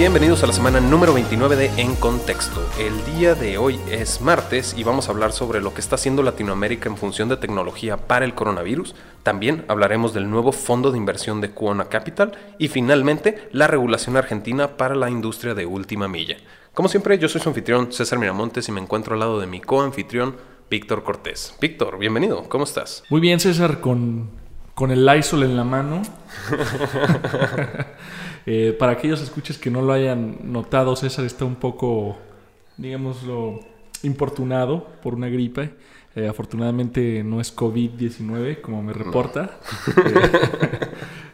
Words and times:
Bienvenidos 0.00 0.42
a 0.42 0.46
la 0.46 0.54
semana 0.54 0.80
número 0.80 1.12
29 1.12 1.56
de 1.56 1.66
En 1.76 1.94
Contexto. 1.94 2.66
El 2.78 3.04
día 3.04 3.34
de 3.34 3.58
hoy 3.58 3.78
es 3.90 4.22
martes 4.22 4.74
y 4.74 4.82
vamos 4.82 5.06
a 5.06 5.10
hablar 5.12 5.32
sobre 5.32 5.60
lo 5.60 5.74
que 5.74 5.82
está 5.82 5.96
haciendo 5.96 6.22
Latinoamérica 6.22 6.88
en 6.88 6.96
función 6.96 7.28
de 7.28 7.36
tecnología 7.36 7.98
para 7.98 8.24
el 8.24 8.34
coronavirus. 8.34 8.94
También 9.22 9.62
hablaremos 9.68 10.14
del 10.14 10.30
nuevo 10.30 10.52
fondo 10.52 10.90
de 10.90 10.96
inversión 10.96 11.42
de 11.42 11.50
Cuona 11.50 11.90
Capital 11.90 12.32
y 12.56 12.68
finalmente 12.68 13.46
la 13.52 13.66
regulación 13.66 14.16
argentina 14.16 14.78
para 14.78 14.94
la 14.94 15.10
industria 15.10 15.52
de 15.52 15.66
última 15.66 16.08
milla. 16.08 16.38
Como 16.72 16.88
siempre, 16.88 17.18
yo 17.18 17.28
soy 17.28 17.42
su 17.42 17.50
anfitrión 17.50 17.92
César 17.92 18.18
Miramontes 18.18 18.70
y 18.70 18.72
me 18.72 18.80
encuentro 18.80 19.12
al 19.12 19.20
lado 19.20 19.38
de 19.38 19.48
mi 19.48 19.60
coanfitrión 19.60 20.34
Víctor 20.70 21.04
Cortés. 21.04 21.54
Víctor, 21.60 21.98
bienvenido, 21.98 22.44
¿cómo 22.48 22.64
estás? 22.64 23.04
Muy 23.10 23.20
bien, 23.20 23.38
César, 23.38 23.82
con, 23.82 24.30
con 24.74 24.92
el 24.92 25.04
Lysol 25.04 25.42
en 25.42 25.58
la 25.58 25.64
mano. 25.64 26.00
Eh, 28.46 28.74
para 28.78 28.92
aquellos 28.92 29.20
escuches 29.20 29.58
que 29.58 29.70
no 29.70 29.82
lo 29.82 29.92
hayan 29.92 30.52
notado, 30.52 30.96
César 30.96 31.24
está 31.24 31.44
un 31.44 31.56
poco, 31.56 32.16
digámoslo, 32.76 33.60
importunado 34.02 34.86
por 35.02 35.14
una 35.14 35.28
gripe. 35.28 35.70
Eh, 36.16 36.26
afortunadamente 36.26 37.22
no 37.22 37.40
es 37.40 37.54
COVID-19, 37.54 38.60
como 38.60 38.82
me 38.82 38.92
reporta. 38.92 39.58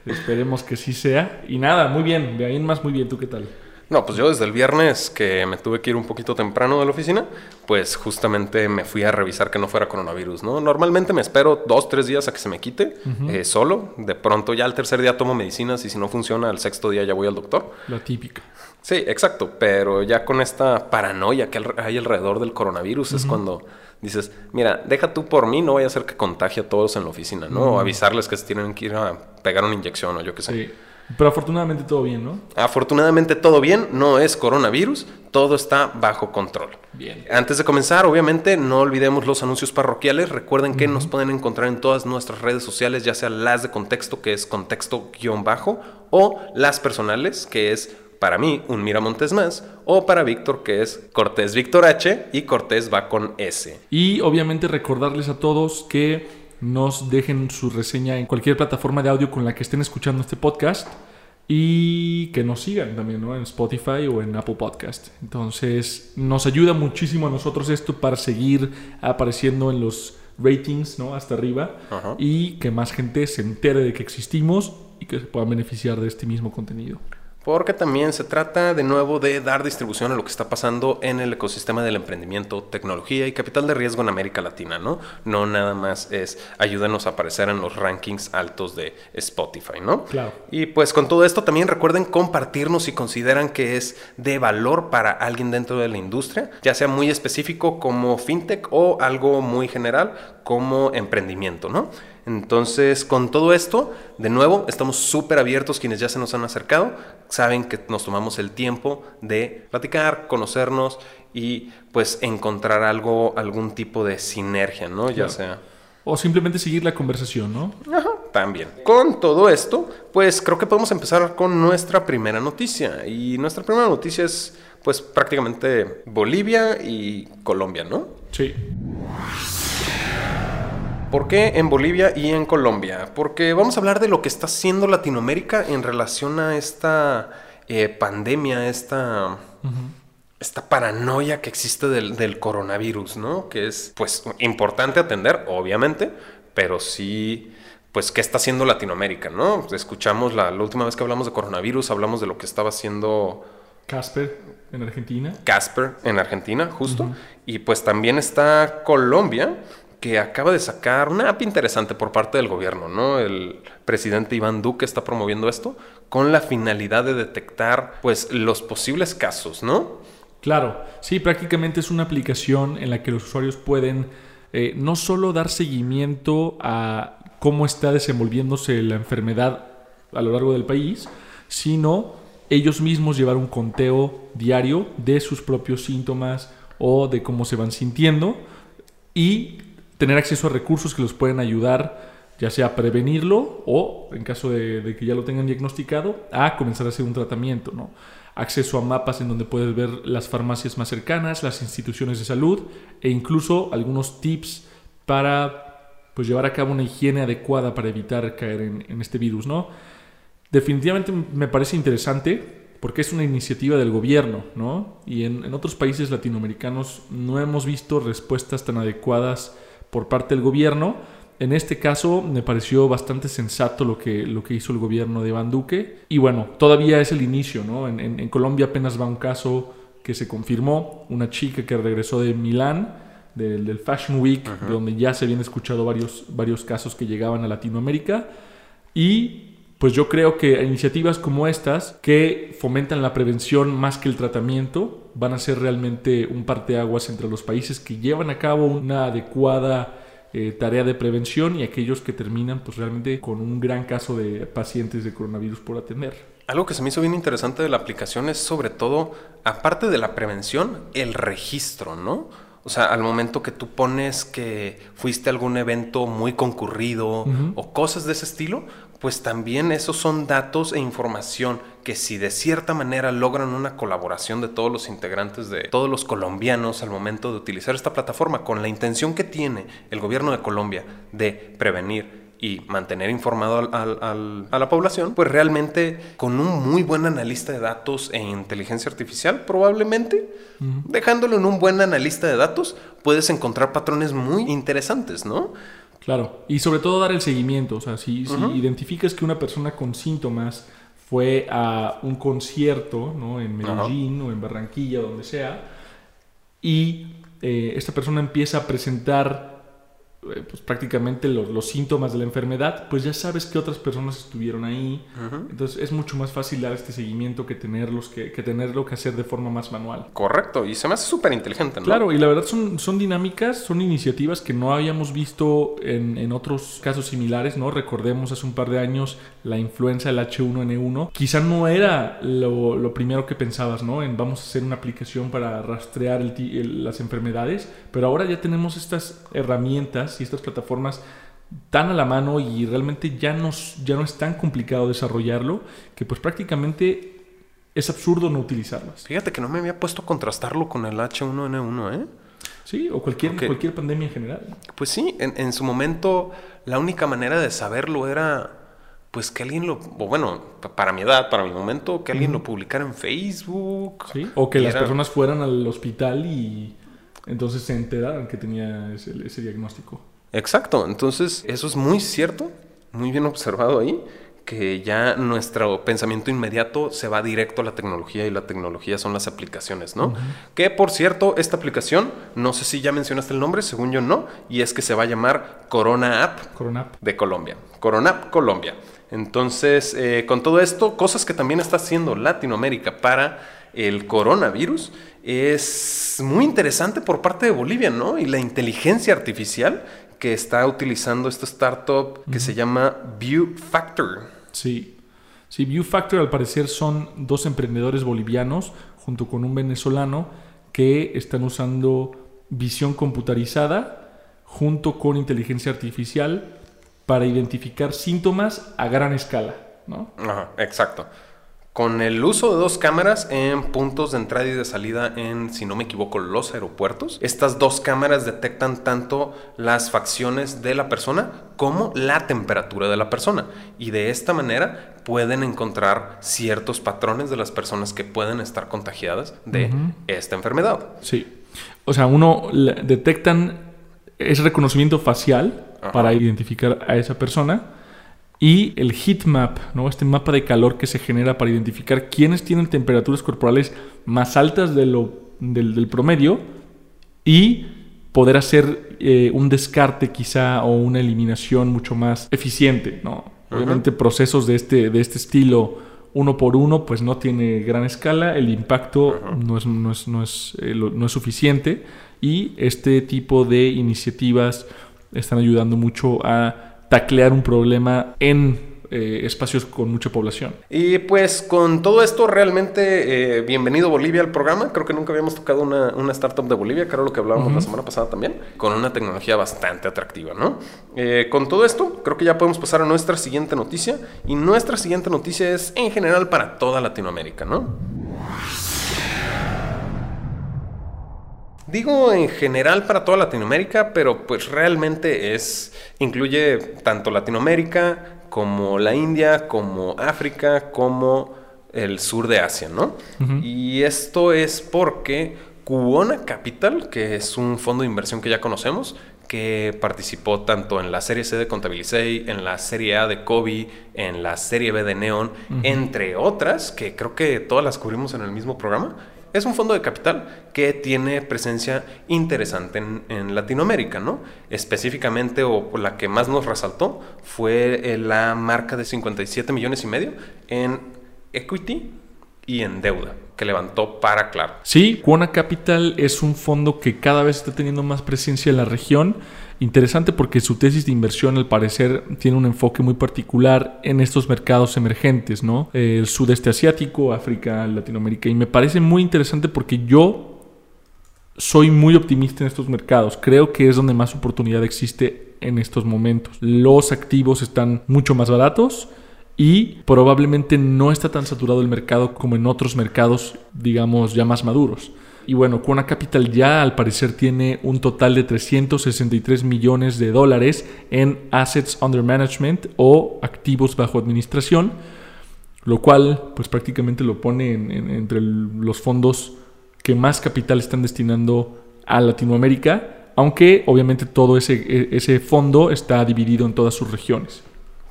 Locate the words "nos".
40.88-41.06, 56.60-57.10, 62.42-62.60, 66.16-66.46, 106.18-106.34, 107.88-108.04, 343.32-343.84, 536.28-536.46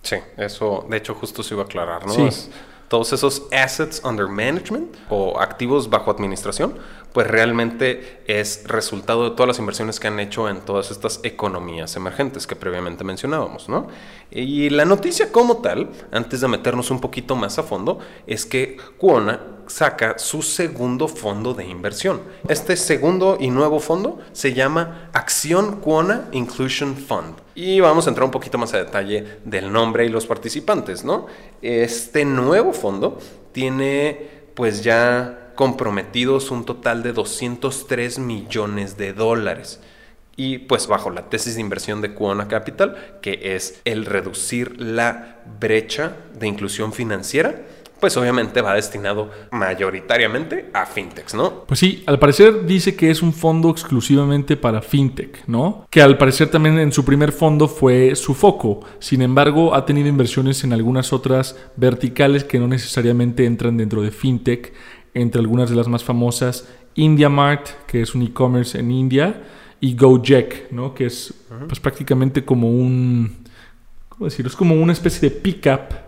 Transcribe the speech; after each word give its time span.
Sí, 0.01 0.17
eso 0.37 0.85
de 0.89 0.97
hecho 0.97 1.15
justo 1.15 1.41
se 1.41 1.53
iba 1.53 1.63
a 1.63 1.65
aclarar, 1.65 2.05
¿no? 2.05 2.31
Sí. 2.31 2.49
Todos 2.87 3.13
esos 3.13 3.43
assets 3.51 4.01
under 4.03 4.27
management 4.27 4.95
o 5.09 5.39
activos 5.39 5.89
bajo 5.89 6.11
administración 6.11 6.75
pues 7.15 7.27
realmente 7.27 8.21
es 8.27 8.65
resultado 8.67 9.23
de 9.23 9.37
todas 9.37 9.47
las 9.47 9.59
inversiones 9.59 10.01
que 10.01 10.07
han 10.07 10.19
hecho 10.19 10.49
en 10.49 10.59
todas 10.59 10.91
estas 10.91 11.21
economías 11.23 11.95
emergentes 11.95 12.45
que 12.45 12.57
previamente 12.57 13.05
mencionábamos, 13.05 13.69
¿no? 13.69 13.87
Y 14.31 14.69
la 14.69 14.83
noticia 14.83 15.31
como 15.31 15.59
tal, 15.59 15.91
antes 16.11 16.41
de 16.41 16.49
meternos 16.49 16.91
un 16.91 16.99
poquito 16.99 17.37
más 17.37 17.57
a 17.57 17.63
fondo, 17.63 17.99
es 18.27 18.45
que 18.45 18.75
Quona 18.97 19.39
saca 19.67 20.17
su 20.17 20.41
segundo 20.41 21.07
fondo 21.07 21.53
de 21.53 21.65
inversión. 21.65 22.22
Este 22.48 22.75
segundo 22.75 23.38
y 23.39 23.50
nuevo 23.50 23.79
fondo 23.79 24.19
se 24.34 24.53
llama 24.53 25.10
Acción 25.13 25.81
Quona 25.81 26.27
Inclusion 26.31 26.95
Fund. 26.95 27.36
Y 27.55 27.79
vamos 27.79 28.05
a 28.05 28.10
entrar 28.10 28.25
un 28.25 28.31
poquito 28.31 28.57
más 28.57 28.74
a 28.74 28.77
detalle 28.77 29.39
del 29.45 29.72
nombre 29.72 30.05
y 30.05 30.10
los 30.10 30.25
participantes, 30.25 31.03
¿no? 31.03 31.27
Este 31.62 32.25
nuevo 32.25 32.74
fondo 32.74 33.19
tiene 33.51 34.29
pues 34.53 34.84
ya 34.84 35.51
comprometidos 35.55 36.51
un 36.51 36.65
total 36.65 37.01
de 37.03 37.13
203 37.13 38.19
millones 38.19 38.98
de 38.98 39.13
dólares. 39.13 39.79
Y 40.38 40.57
pues 40.57 40.88
bajo 40.88 41.10
la 41.10 41.29
tesis 41.29 41.55
de 41.55 41.62
inversión 41.62 42.01
de 42.01 42.13
Quona 42.13 42.50
Capital, 42.50 43.19
que 43.22 43.55
es 43.55 43.79
el 43.86 44.05
reducir 44.05 44.81
la 44.81 45.41
brecha 45.60 46.17
de 46.38 46.48
inclusión 46.48 46.91
financiera, 46.91 47.62
pues 48.05 48.17
obviamente 48.17 48.62
va 48.62 48.75
destinado 48.75 49.31
mayoritariamente 49.50 50.69
a 50.75 50.85
fintechs, 50.85 51.33
¿no? 51.33 51.63
Pues 51.65 51.79
sí, 51.79 52.03
al 52.05 52.19
parecer 52.19 52.67
dice 52.67 52.95
que 52.95 53.09
es 53.09 53.24
un 53.24 53.33
fondo 53.33 53.71
exclusivamente 53.71 54.57
para 54.57 54.83
fintech, 54.83 55.47
¿no? 55.47 55.88
Que 55.89 56.03
al 56.03 56.19
parecer 56.19 56.50
también 56.50 56.77
en 56.77 56.91
su 56.91 57.03
primer 57.03 57.31
fondo 57.31 57.67
fue 57.67 58.15
su 58.15 58.35
foco. 58.35 58.81
Sin 59.00 59.24
embargo, 59.24 59.74
ha 59.74 59.88
tenido 59.88 60.07
inversiones 60.07 60.63
en 60.63 60.74
algunas 60.74 61.13
otras 61.13 61.57
verticales 61.77 62.43
que 62.43 62.59
no 62.59 62.67
necesariamente 62.67 63.47
entran 63.47 63.75
dentro 63.75 64.03
de 64.03 64.12
fintech 64.12 64.71
entre 65.15 65.41
algunas 65.41 65.71
de 65.71 65.75
las 65.75 65.88
más 65.88 66.03
famosas, 66.03 66.69
IndiaMart, 66.93 67.69
que 67.88 68.03
es 68.03 68.13
un 68.13 68.21
e-commerce 68.21 68.77
en 68.77 68.91
India, 68.91 69.41
y 69.79 69.95
Gojek, 69.95 70.71
¿no? 70.71 70.93
que 70.93 71.07
es 71.07 71.33
pues, 71.67 71.79
prácticamente 71.79 72.45
como 72.45 72.69
un, 72.69 73.35
¿cómo 74.09 74.25
decirlo? 74.25 74.51
Es 74.51 74.55
como 74.55 74.75
una 74.75 74.93
especie 74.93 75.27
de 75.27 75.35
pickup 75.35 76.04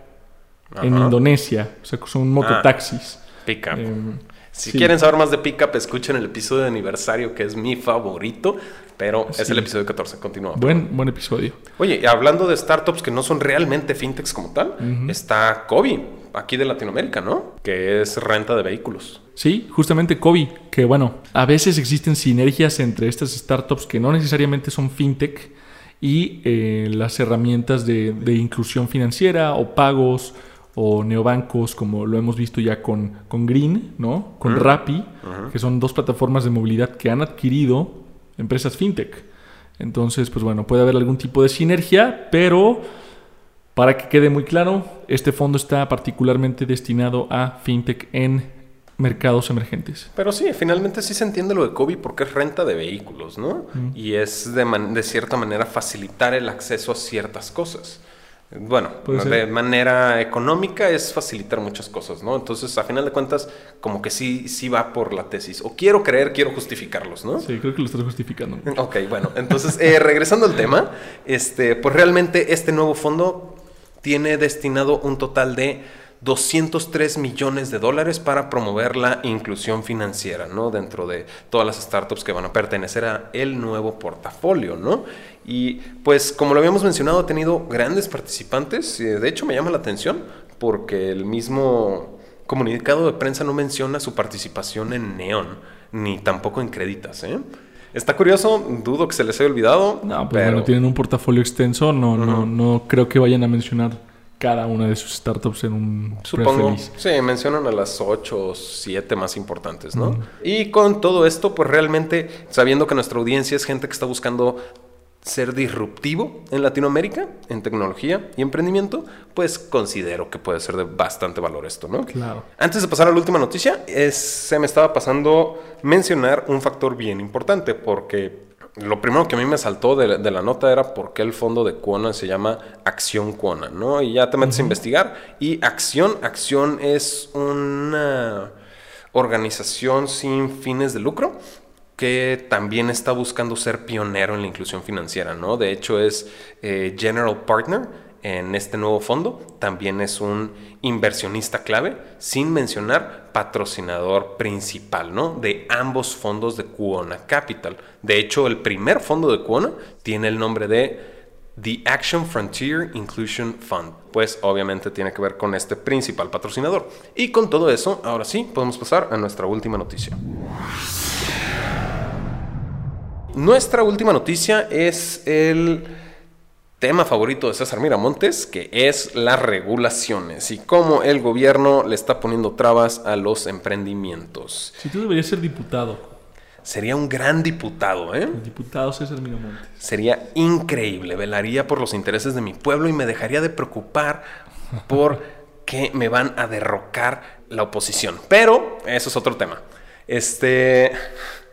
en 0.82 0.96
Indonesia, 0.96 1.76
o 1.82 1.84
sea, 1.84 1.98
son 2.06 2.30
mototaxis. 2.30 3.18
Ah, 3.20 3.42
pickup. 3.44 3.78
Em, 3.78 4.18
si 4.58 4.72
quieren 4.72 4.98
saber 4.98 5.16
más 5.16 5.30
de 5.30 5.38
Pickup, 5.38 5.74
escuchen 5.76 6.16
el 6.16 6.24
episodio 6.24 6.62
de 6.62 6.68
aniversario, 6.68 7.32
que 7.32 7.44
es 7.44 7.54
mi 7.54 7.76
favorito, 7.76 8.56
pero 8.96 9.28
es 9.30 9.48
el 9.50 9.58
episodio 9.58 9.86
14. 9.86 10.18
Continúa. 10.18 10.54
Buen, 10.56 10.96
buen 10.96 11.08
episodio. 11.08 11.52
Oye, 11.78 12.06
hablando 12.08 12.48
de 12.48 12.56
startups 12.56 13.00
que 13.00 13.12
no 13.12 13.22
son 13.22 13.38
realmente 13.38 13.94
fintechs 13.94 14.34
como 14.34 14.52
tal, 14.52 14.74
está 15.08 15.64
Kobe, 15.68 16.04
aquí 16.34 16.56
de 16.56 16.64
Latinoamérica, 16.64 17.20
¿no? 17.20 17.54
Que 17.62 18.02
es 18.02 18.16
renta 18.16 18.56
de 18.56 18.64
vehículos. 18.64 19.22
Sí, 19.34 19.68
justamente 19.70 20.18
Kobe, 20.18 20.48
que 20.72 20.84
bueno, 20.84 21.18
a 21.32 21.46
veces 21.46 21.78
existen 21.78 22.16
sinergias 22.16 22.80
entre 22.80 23.06
estas 23.06 23.30
startups 23.30 23.86
que 23.86 24.00
no 24.00 24.12
necesariamente 24.12 24.72
son 24.72 24.90
fintech 24.90 25.52
y 26.00 26.42
eh, 26.44 26.88
las 26.90 27.20
herramientas 27.20 27.86
de, 27.86 28.12
de 28.12 28.34
inclusión 28.34 28.88
financiera 28.88 29.54
o 29.54 29.76
pagos 29.76 30.34
o 30.80 31.02
neobancos, 31.02 31.74
como 31.74 32.06
lo 32.06 32.16
hemos 32.18 32.36
visto 32.36 32.60
ya 32.60 32.82
con, 32.82 33.18
con 33.26 33.46
Green, 33.46 33.94
¿no? 33.98 34.34
Con 34.38 34.54
Rappi, 34.54 35.04
que 35.50 35.58
son 35.58 35.80
dos 35.80 35.92
plataformas 35.92 36.44
de 36.44 36.50
movilidad 36.50 36.90
que 36.90 37.10
han 37.10 37.20
adquirido 37.20 37.90
empresas 38.36 38.76
fintech. 38.76 39.24
Entonces, 39.80 40.30
pues 40.30 40.44
bueno, 40.44 40.68
puede 40.68 40.82
haber 40.82 40.94
algún 40.94 41.18
tipo 41.18 41.42
de 41.42 41.48
sinergia, 41.48 42.28
pero 42.30 42.80
para 43.74 43.96
que 43.96 44.08
quede 44.08 44.30
muy 44.30 44.44
claro, 44.44 44.84
este 45.08 45.32
fondo 45.32 45.56
está 45.58 45.88
particularmente 45.88 46.64
destinado 46.64 47.26
a 47.28 47.58
fintech 47.64 48.08
en 48.12 48.48
mercados 48.98 49.50
emergentes. 49.50 50.12
Pero 50.14 50.30
sí, 50.30 50.52
finalmente 50.52 51.02
sí 51.02 51.12
se 51.12 51.24
entiende 51.24 51.56
lo 51.56 51.66
de 51.66 51.74
Kobe 51.74 51.96
porque 51.96 52.22
es 52.22 52.32
renta 52.34 52.64
de 52.64 52.74
vehículos, 52.74 53.36
¿no? 53.36 53.66
Y 53.96 54.14
es 54.14 54.54
de, 54.54 54.64
de 54.64 55.02
cierta 55.02 55.36
manera 55.36 55.66
facilitar 55.66 56.34
el 56.34 56.48
acceso 56.48 56.92
a 56.92 56.94
ciertas 56.94 57.50
cosas. 57.50 58.00
Bueno, 58.50 58.90
de 59.06 59.46
manera 59.46 60.22
económica 60.22 60.88
es 60.88 61.12
facilitar 61.12 61.60
muchas 61.60 61.90
cosas, 61.90 62.22
¿no? 62.22 62.34
Entonces, 62.34 62.78
a 62.78 62.84
final 62.84 63.04
de 63.04 63.10
cuentas, 63.10 63.48
como 63.80 64.00
que 64.00 64.08
sí, 64.08 64.48
sí 64.48 64.70
va 64.70 64.94
por 64.94 65.12
la 65.12 65.24
tesis. 65.24 65.60
O 65.60 65.76
quiero 65.76 66.02
creer, 66.02 66.32
quiero 66.32 66.52
justificarlos, 66.52 67.26
¿no? 67.26 67.40
Sí, 67.40 67.58
creo 67.58 67.74
que 67.74 67.82
lo 67.82 67.86
estás 67.86 68.02
justificando. 68.02 68.58
Ok, 68.78 68.96
bueno, 69.08 69.32
entonces, 69.36 69.78
eh, 69.80 69.98
regresando 69.98 70.46
al 70.46 70.56
tema, 70.56 70.92
este, 71.26 71.76
pues 71.76 71.94
realmente 71.94 72.54
este 72.54 72.72
nuevo 72.72 72.94
fondo 72.94 73.54
tiene 74.00 74.38
destinado 74.38 74.98
un 75.00 75.18
total 75.18 75.54
de 75.54 75.82
203 76.20 77.18
millones 77.18 77.70
de 77.70 77.78
dólares 77.78 78.18
para 78.18 78.50
promover 78.50 78.96
la 78.96 79.20
inclusión 79.22 79.84
financiera, 79.84 80.46
¿no? 80.46 80.70
Dentro 80.70 81.06
de 81.06 81.26
todas 81.50 81.66
las 81.66 81.76
startups 81.76 82.24
que 82.24 82.32
van 82.32 82.44
a 82.44 82.52
pertenecer 82.52 83.04
a 83.04 83.30
el 83.32 83.60
nuevo 83.60 83.98
portafolio, 83.98 84.76
¿no? 84.76 85.04
Y 85.46 85.74
pues 86.02 86.32
como 86.32 86.54
lo 86.54 86.60
habíamos 86.60 86.82
mencionado, 86.82 87.20
ha 87.20 87.26
tenido 87.26 87.66
grandes 87.68 88.08
participantes. 88.08 88.98
De 88.98 89.28
hecho, 89.28 89.46
me 89.46 89.54
llama 89.54 89.70
la 89.70 89.78
atención 89.78 90.24
porque 90.58 91.10
el 91.10 91.24
mismo 91.24 92.18
comunicado 92.46 93.06
de 93.06 93.12
prensa 93.12 93.44
no 93.44 93.54
menciona 93.54 94.00
su 94.00 94.14
participación 94.14 94.92
en 94.92 95.16
Neon, 95.16 95.46
ni 95.92 96.18
tampoco 96.18 96.60
en 96.60 96.68
Creditas, 96.68 97.22
¿eh? 97.22 97.38
Está 97.94 98.16
curioso, 98.16 98.62
dudo 98.84 99.08
que 99.08 99.14
se 99.14 99.24
les 99.24 99.40
haya 99.40 99.48
olvidado. 99.48 100.00
No, 100.04 100.28
pues 100.28 100.44
pero... 100.44 100.62
tienen 100.62 100.84
un 100.84 100.92
portafolio 100.92 101.40
extenso, 101.40 101.92
no, 101.92 102.18
no, 102.18 102.44
no 102.44 102.82
creo 102.86 103.08
que 103.08 103.18
vayan 103.18 103.42
a 103.44 103.48
mencionar 103.48 104.07
cada 104.38 104.66
una 104.66 104.86
de 104.86 104.96
sus 104.96 105.14
startups 105.14 105.64
en 105.64 105.72
un 105.72 106.18
Supongo. 106.22 106.76
Sí, 106.96 107.10
mencionan 107.22 107.66
a 107.66 107.72
las 107.72 108.00
8 108.00 108.48
o 108.48 108.54
7 108.54 109.16
más 109.16 109.36
importantes, 109.36 109.96
¿no? 109.96 110.18
Y 110.42 110.70
con 110.70 111.00
todo 111.00 111.26
esto, 111.26 111.54
pues 111.54 111.68
realmente, 111.68 112.46
sabiendo 112.50 112.86
que 112.86 112.94
nuestra 112.94 113.18
audiencia 113.18 113.56
es 113.56 113.64
gente 113.64 113.88
que 113.88 113.92
está 113.92 114.06
buscando 114.06 114.56
ser 115.20 115.54
disruptivo 115.54 116.44
en 116.50 116.62
Latinoamérica, 116.62 117.28
en 117.48 117.62
tecnología 117.62 118.30
y 118.36 118.42
emprendimiento, 118.42 119.04
pues 119.34 119.58
considero 119.58 120.30
que 120.30 120.38
puede 120.38 120.60
ser 120.60 120.76
de 120.76 120.84
bastante 120.84 121.40
valor 121.40 121.66
esto, 121.66 121.88
¿no? 121.88 122.06
Claro. 122.06 122.44
Antes 122.58 122.82
de 122.82 122.88
pasar 122.88 123.08
a 123.08 123.10
la 123.10 123.16
última 123.16 123.38
noticia, 123.38 123.84
se 124.10 124.58
me 124.58 124.66
estaba 124.66 124.92
pasando 124.92 125.62
mencionar 125.82 126.44
un 126.48 126.62
factor 126.62 126.96
bien 126.96 127.20
importante, 127.20 127.74
porque 127.74 128.48
lo 128.76 129.00
primero 129.00 129.26
que 129.26 129.34
a 129.34 129.38
mí 129.38 129.44
me 129.44 129.58
saltó 129.58 129.96
de, 129.96 130.30
la 130.30 130.42
nota 130.42 130.70
era 130.70 130.94
por 130.94 131.12
qué 131.12 131.22
el 131.22 131.32
fondo 131.32 131.64
de 131.64 131.74
Quona 131.74 132.12
se 132.12 132.26
llama 132.26 132.58
Acción 132.84 133.32
Quona, 133.32 133.68
¿no? 133.68 134.02
Y 134.02 134.14
ya 134.14 134.30
te 134.30 134.36
metes 134.36 134.58
a 134.58 134.62
investigar. 134.62 135.36
Y 135.40 135.64
Acción, 135.64 136.18
Acción 136.22 136.78
es 136.80 137.30
una 137.34 138.52
organización 139.12 140.06
sin 140.08 140.50
fines 140.50 140.92
de 140.94 141.00
lucro 141.00 141.38
que 141.96 142.46
también 142.48 142.90
está 142.90 143.10
buscando 143.10 143.56
ser 143.56 143.84
pionero 143.84 144.36
en 144.36 144.42
la 144.42 144.46
inclusión 144.46 144.84
financiera, 144.84 145.34
¿no? 145.34 145.56
De 145.56 145.72
hecho 145.72 145.98
es 145.98 146.30
eh, 146.62 146.94
General 146.96 147.44
Partner 147.44 147.88
en 148.22 148.54
este 148.54 148.76
nuevo 148.76 149.00
fondo, 149.00 149.40
también 149.58 150.00
es 150.00 150.20
un 150.20 150.52
inversionista 150.82 151.62
clave, 151.62 151.96
sin 152.18 152.52
mencionar 152.52 153.30
patrocinador 153.32 154.36
principal, 154.36 155.14
¿no? 155.14 155.34
De 155.40 155.66
ambos 155.68 156.16
fondos 156.16 156.56
de 156.56 156.64
Quona 156.64 157.26
Capital. 157.26 157.76
De 158.02 158.18
hecho, 158.18 158.46
el 158.46 158.58
primer 158.58 159.00
fondo 159.00 159.30
de 159.30 159.44
Quona 159.44 159.72
tiene 160.02 160.28
el 160.28 160.38
nombre 160.38 160.66
de 160.66 161.18
The 161.60 161.82
Action 161.84 162.26
Frontier 162.26 162.90
Inclusion 162.94 163.54
Fund. 163.54 163.92
Pues 164.12 164.38
obviamente 164.42 164.90
tiene 164.90 165.12
que 165.12 165.22
ver 165.22 165.36
con 165.36 165.54
este 165.54 165.76
principal 165.76 166.30
patrocinador. 166.30 166.88
Y 167.14 167.30
con 167.30 167.50
todo 167.50 167.70
eso, 167.70 168.00
ahora 168.04 168.24
sí, 168.24 168.48
podemos 168.52 168.78
pasar 168.78 169.08
a 169.10 169.16
nuestra 169.16 169.46
última 169.46 169.78
noticia. 169.78 170.16
nuestra 173.34 173.84
última 173.84 174.12
noticia 174.12 174.62
es 174.70 175.22
el 175.26 175.84
tema 176.78 177.04
favorito 177.04 177.48
de 177.48 177.54
César 177.54 177.80
Miramontes, 177.80 178.46
que 178.46 178.70
es 178.72 179.14
las 179.14 179.40
regulaciones 179.40 180.50
y 180.50 180.58
cómo 180.58 181.02
el 181.02 181.20
gobierno 181.20 181.82
le 181.82 181.94
está 181.94 182.20
poniendo 182.20 182.52
trabas 182.52 183.00
a 183.04 183.16
los 183.16 183.46
emprendimientos. 183.46 184.74
Si 184.78 184.88
tú 184.88 185.00
deberías 185.00 185.26
ser 185.26 185.40
diputado. 185.40 186.18
Sería 186.62 186.96
un 186.96 187.08
gran 187.08 187.42
diputado, 187.42 188.14
¿eh? 188.14 188.24
El 188.24 188.42
diputado 188.42 188.92
César 188.92 189.20
Miramontes. 189.20 189.66
Sería 189.78 190.28
increíble, 190.34 191.16
velaría 191.16 191.66
por 191.66 191.80
los 191.80 191.94
intereses 191.94 192.34
de 192.34 192.42
mi 192.42 192.52
pueblo 192.52 192.88
y 192.88 192.92
me 192.92 193.06
dejaría 193.06 193.40
de 193.40 193.48
preocupar 193.48 194.22
por 194.86 195.22
que 195.64 195.90
me 195.94 196.08
van 196.08 196.34
a 196.36 196.46
derrocar 196.46 197.38
la 197.48 197.64
oposición. 197.64 198.18
Pero 198.28 198.78
eso 198.86 199.08
es 199.08 199.16
otro 199.16 199.36
tema. 199.36 199.62
Este... 200.06 200.92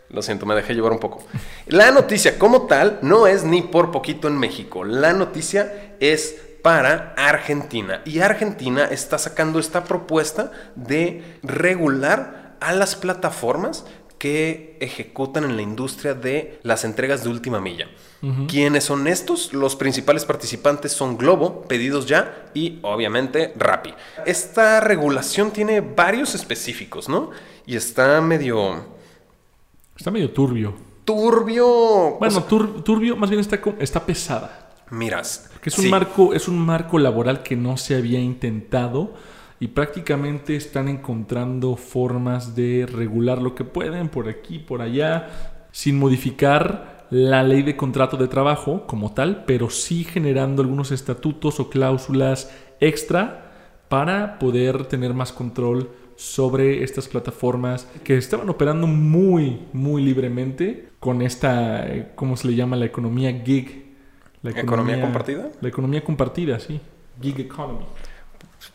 Lo 0.10 0.22
siento, 0.22 0.46
me 0.46 0.56
dejé 0.56 0.74
llevar 0.74 0.92
un 0.92 1.00
poco. 1.00 1.24
La 1.68 1.92
noticia 1.92 2.38
como 2.38 2.68
tal 2.68 3.00
no 3.02 3.28
es 3.28 3.44
ni 3.44 3.62
por 3.62 3.92
poquito 3.92 4.28
en 4.28 4.38
México. 4.38 4.84
La 4.84 5.14
noticia 5.14 5.96
es 6.00 6.36
para 6.62 7.14
Argentina. 7.18 8.02
Y 8.06 8.20
Argentina 8.20 8.86
está 8.86 9.18
sacando 9.18 9.60
esta 9.60 9.84
propuesta 9.84 10.52
de 10.76 11.24
regular 11.44 12.56
a 12.60 12.74
las 12.74 12.96
plataformas 12.96 13.86
que 14.18 14.78
ejecutan 14.80 15.44
en 15.44 15.56
la 15.56 15.62
industria 15.62 16.14
de 16.14 16.60
las 16.64 16.84
entregas 16.84 17.24
de 17.24 17.30
última 17.30 17.60
milla. 17.60 17.88
¿Quiénes 18.48 18.86
son 18.86 19.06
estos? 19.06 19.54
Los 19.54 19.76
principales 19.76 20.26
participantes 20.26 20.92
son 20.92 21.16
Globo, 21.16 21.62
Pedidos 21.68 22.08
Ya 22.08 22.50
y 22.56 22.80
obviamente 22.82 23.54
Rappi. 23.56 23.94
Esta 24.26 24.80
regulación 24.80 25.52
tiene 25.52 25.82
varios 25.82 26.34
específicos, 26.34 27.08
¿no? 27.08 27.30
Y 27.68 27.76
está 27.76 28.20
medio 28.22 28.95
Está 29.96 30.12
medio 30.12 30.32
turbio. 30.32 30.74
Turbio. 31.06 32.18
Bueno, 32.20 32.44
turbio 32.44 33.16
más 33.16 33.30
bien 33.30 33.40
está, 33.40 33.60
está 33.80 34.06
pesada. 34.06 34.72
Miras. 34.92 35.50
Que 35.62 35.70
es 35.70 35.80
un 35.80 35.90
marco, 35.90 36.34
es 36.34 36.48
un 36.48 36.60
marco 36.60 37.00
laboral 37.00 37.44
que 37.44 37.56
no 37.56 37.78
se 37.78 37.96
había 37.96 38.20
intentado 38.20 39.14
y 39.60 39.70
prácticamente 39.70 40.56
están 40.58 40.90
encontrando 40.90 41.78
formas 41.78 42.56
de 42.56 42.86
regular 42.86 43.42
lo 43.42 43.56
que 43.56 43.64
pueden 43.64 44.10
por 44.10 44.28
aquí, 44.28 44.60
por 44.60 44.82
allá, 44.82 45.68
sin 45.72 45.98
modificar 45.98 47.08
la 47.10 47.44
ley 47.44 47.64
de 47.64 47.78
contrato 47.78 48.18
de 48.18 48.28
trabajo 48.28 48.86
como 48.88 49.14
tal, 49.14 49.46
pero 49.46 49.70
sí 49.70 50.04
generando 50.04 50.62
algunos 50.62 50.92
estatutos 50.92 51.60
o 51.60 51.70
cláusulas 51.70 52.52
extra 52.82 53.54
para 53.88 54.40
poder 54.40 54.88
tener 54.88 55.14
más 55.14 55.32
control 55.32 55.90
sobre 56.16 56.84
estas 56.84 57.08
plataformas 57.08 57.88
que 58.04 58.18
estaban 58.18 58.50
operando 58.50 58.88
muy, 58.88 59.68
muy 59.74 60.02
libremente 60.02 60.90
con 61.00 61.22
esta, 61.22 61.88
eh, 61.88 62.12
¿cómo 62.16 62.38
se 62.38 62.48
le 62.48 62.56
llama? 62.56 62.76
La 62.76 62.86
economía 62.86 63.32
gig. 63.44 63.86
La 64.42 64.52
economía, 64.52 65.02
compartida? 65.02 65.50
La 65.60 65.70
economía 65.70 66.04
compartida, 66.04 66.60
sí. 66.60 66.80
Gig 67.22 67.40
economy. 67.40 67.86